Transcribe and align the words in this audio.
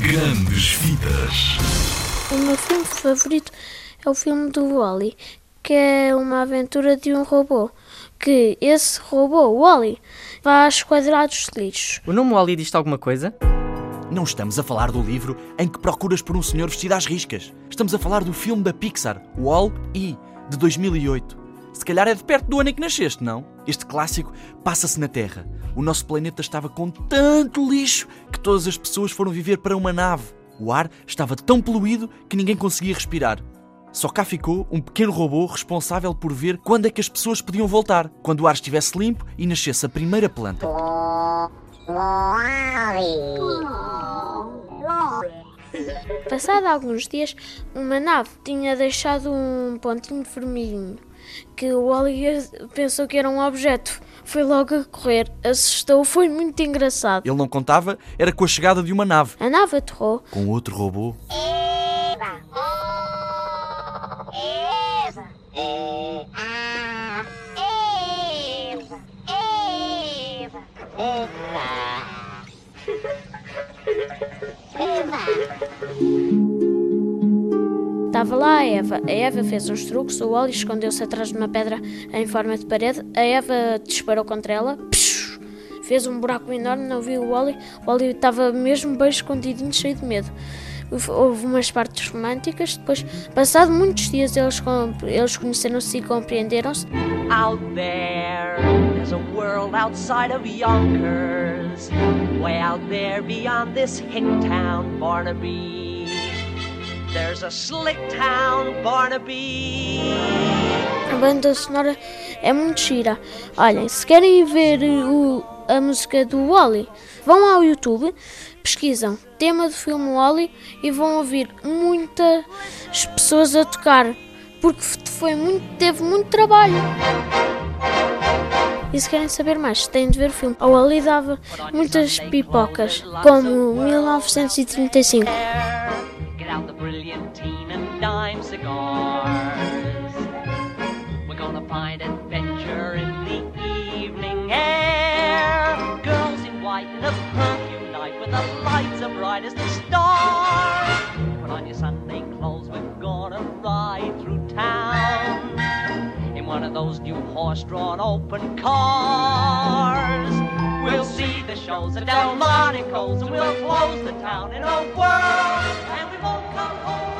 Grandes 0.00 0.72
Vidas. 0.72 1.58
O 2.32 2.38
meu 2.38 2.56
filme 2.56 2.84
favorito 2.84 3.52
é 4.04 4.10
o 4.10 4.14
filme 4.14 4.50
do 4.50 4.78
Wally, 4.78 5.16
que 5.62 5.72
é 5.72 6.14
uma 6.14 6.42
aventura 6.42 6.96
de 6.96 7.14
um 7.14 7.22
robô. 7.22 7.70
Que 8.18 8.58
esse 8.60 9.00
robô, 9.00 9.48
o 9.48 9.60
Wally, 9.60 9.98
vai 10.42 10.64
aos 10.64 10.82
quadrados 10.82 11.48
de 11.52 11.60
lixo. 11.60 12.00
O 12.06 12.12
nome 12.12 12.32
Wally 12.32 12.56
diz-te 12.56 12.76
alguma 12.76 12.98
coisa? 12.98 13.34
Não 14.10 14.24
estamos 14.24 14.58
a 14.58 14.62
falar 14.62 14.90
do 14.90 15.00
livro 15.00 15.36
em 15.58 15.68
que 15.68 15.78
procuras 15.78 16.20
por 16.20 16.36
um 16.36 16.42
senhor 16.42 16.68
vestido 16.68 16.92
às 16.92 17.06
riscas. 17.06 17.52
Estamos 17.70 17.94
a 17.94 17.98
falar 17.98 18.24
do 18.24 18.32
filme 18.32 18.62
da 18.62 18.72
Pixar, 18.72 19.22
Wall-E, 19.38 20.16
de 20.50 20.56
2008. 20.56 21.43
Se 21.74 21.84
calhar 21.84 22.06
é 22.06 22.14
de 22.14 22.24
perto 22.24 22.48
do 22.48 22.60
ano 22.60 22.70
em 22.70 22.74
que 22.74 22.80
nasceste, 22.80 23.22
não? 23.22 23.44
Este 23.66 23.84
clássico 23.84 24.32
passa-se 24.62 24.98
na 24.98 25.08
Terra. 25.08 25.46
O 25.74 25.82
nosso 25.82 26.06
planeta 26.06 26.40
estava 26.40 26.68
com 26.68 26.88
tanto 26.88 27.68
lixo 27.68 28.06
que 28.30 28.38
todas 28.38 28.68
as 28.68 28.78
pessoas 28.78 29.10
foram 29.10 29.32
viver 29.32 29.58
para 29.58 29.76
uma 29.76 29.92
nave. 29.92 30.32
O 30.58 30.72
ar 30.72 30.88
estava 31.04 31.34
tão 31.34 31.60
poluído 31.60 32.08
que 32.28 32.36
ninguém 32.36 32.56
conseguia 32.56 32.94
respirar. 32.94 33.40
Só 33.92 34.08
cá 34.08 34.24
ficou 34.24 34.66
um 34.70 34.80
pequeno 34.80 35.12
robô 35.12 35.46
responsável 35.46 36.14
por 36.14 36.32
ver 36.32 36.58
quando 36.58 36.86
é 36.86 36.90
que 36.90 37.00
as 37.00 37.08
pessoas 37.08 37.40
podiam 37.40 37.66
voltar, 37.66 38.08
quando 38.22 38.40
o 38.40 38.46
ar 38.46 38.54
estivesse 38.54 38.96
limpo 38.96 39.26
e 39.36 39.46
nascesse 39.46 39.84
a 39.84 39.88
primeira 39.88 40.28
planta. 40.28 40.66
Passado 46.28 46.66
alguns 46.66 47.08
dias, 47.08 47.34
uma 47.74 47.98
nave 47.98 48.30
tinha 48.44 48.76
deixado 48.76 49.32
um 49.32 49.76
pontinho 49.80 50.22
vermelhinho, 50.22 50.98
que 51.56 51.72
o 51.72 51.88
Wally 51.88 52.48
pensou 52.74 53.06
que 53.06 53.16
era 53.16 53.28
um 53.28 53.40
objeto. 53.40 54.00
Foi 54.24 54.42
logo 54.42 54.74
a 54.74 54.84
correr, 54.84 55.30
assustou, 55.44 56.04
foi 56.04 56.28
muito 56.28 56.62
engraçado. 56.62 57.26
Ele 57.26 57.36
não 57.36 57.46
contava, 57.46 57.98
era 58.18 58.32
com 58.32 58.44
a 58.44 58.48
chegada 58.48 58.82
de 58.82 58.92
uma 58.92 59.04
nave, 59.04 59.36
A 59.38 59.50
nave 59.50 59.76
aterrou, 59.76 60.24
com 60.30 60.48
outro 60.48 60.74
robô. 60.74 61.14
Estava 78.34 78.50
lá 78.50 78.58
a 78.58 78.64
Eva. 78.66 79.00
A 79.06 79.10
Eva 79.12 79.44
fez 79.44 79.70
uns 79.70 79.84
truques, 79.84 80.20
o 80.20 80.30
Wally 80.30 80.50
escondeu-se 80.50 81.00
atrás 81.04 81.28
de 81.28 81.36
uma 81.36 81.46
pedra 81.48 81.80
em 82.12 82.26
forma 82.26 82.58
de 82.58 82.66
parede. 82.66 83.00
A 83.16 83.20
Eva 83.20 83.54
disparou 83.86 84.24
contra 84.24 84.52
ela. 84.52 84.76
Fez 85.84 86.04
um 86.08 86.18
buraco 86.18 86.52
enorme, 86.52 86.84
não 86.84 87.00
viu 87.00 87.22
o 87.22 87.30
Wally. 87.30 87.56
O 87.86 87.90
Wally 87.90 88.06
estava 88.06 88.50
mesmo 88.52 88.96
bem 88.96 89.08
escondidinho, 89.08 89.72
cheio 89.72 89.94
de 89.94 90.04
medo. 90.04 90.28
Houve- 91.08 91.46
umas 91.46 91.70
partes 91.70 92.08
românticas. 92.08 92.76
Depois, 92.76 93.04
passado 93.34 93.70
muitos 93.70 94.10
dias, 94.10 94.36
eles, 94.36 94.60
eles 95.04 95.36
conheceram-se 95.36 95.98
e 95.98 96.02
compreenderam-se. 96.02 96.88
Out 97.30 97.62
there, 97.76 98.56
there's 98.94 99.12
a 99.12 99.18
world 99.32 99.76
outside 99.76 100.34
of 100.34 100.44
Yonkers. 100.44 101.88
Way 102.42 102.60
out 102.60 102.80
there 102.88 103.22
beyond 103.22 103.74
this 103.74 104.00
hick 104.00 104.24
town, 104.48 104.98
Barnaby. 104.98 105.83
There's 107.14 107.42
a 107.44 107.50
slick 107.50 107.96
town, 108.10 108.82
Barnaby. 108.82 110.00
A 111.12 111.16
banda 111.16 111.54
sonora 111.54 111.96
é 112.42 112.52
muito 112.52 112.80
gira. 112.80 113.18
Olhem, 113.56 113.88
se 113.88 114.04
querem 114.04 114.44
ver 114.44 114.80
o- 114.82 115.44
a 115.68 115.80
música 115.80 116.24
do 116.26 116.48
Wally, 116.48 116.88
vão 117.24 117.54
ao 117.54 117.62
YouTube, 117.64 118.14
pesquisam 118.62 119.16
tema 119.38 119.68
do 119.68 119.74
filme 119.74 120.12
Wally 120.12 120.50
e 120.82 120.90
vão 120.90 121.18
ouvir 121.18 121.48
muitas 121.62 122.44
pessoas 123.14 123.54
a 123.54 123.64
tocar, 123.64 124.06
porque 124.60 124.82
foi 125.08 125.34
muito, 125.34 125.64
teve 125.78 126.02
muito 126.02 126.28
trabalho. 126.28 126.74
E 128.92 129.00
se 129.00 129.08
querem 129.10 129.28
saber 129.28 129.58
mais, 129.58 129.86
têm 129.86 130.08
de 130.10 130.18
ver 130.18 130.30
o 130.30 130.32
filme. 130.32 130.56
O 130.60 130.68
Wally 130.68 131.00
dava 131.00 131.38
muitas 131.72 132.18
pipocas, 132.18 133.04
como 133.22 133.74
1935. 133.74 135.30
In 146.82 147.04
a 147.04 147.12
perfume 147.34 147.92
night 147.92 148.18
with 148.18 148.32
the 148.32 148.42
lights 148.64 149.00
as 149.00 149.12
bright 149.12 149.44
as 149.44 149.54
the 149.54 149.68
stars. 149.68 151.40
Put 151.40 151.50
on 151.50 151.66
your 151.66 151.76
Sunday 151.76 152.22
clothes, 152.36 152.68
we're 152.68 152.82
gonna 153.00 153.40
ride 153.62 154.20
through 154.20 154.48
town 154.48 155.56
in 156.36 156.46
one 156.46 156.64
of 156.64 156.74
those 156.74 156.98
new 156.98 157.14
horse-drawn 157.14 158.00
open 158.00 158.58
cars. 158.58 160.34
We'll 160.84 161.04
see 161.04 161.42
the 161.46 161.54
shows 161.54 161.96
at 161.96 162.06
Delmonico's 162.06 163.22
and 163.22 163.30
we'll 163.30 163.54
close 163.64 164.02
the 164.04 164.12
town 164.20 164.52
in 164.52 164.64
a 164.64 164.82
whirl, 164.96 165.06
and 165.06 166.10
we 166.10 166.16
won't 166.16 166.44
come 166.56 166.76
home. 166.78 167.13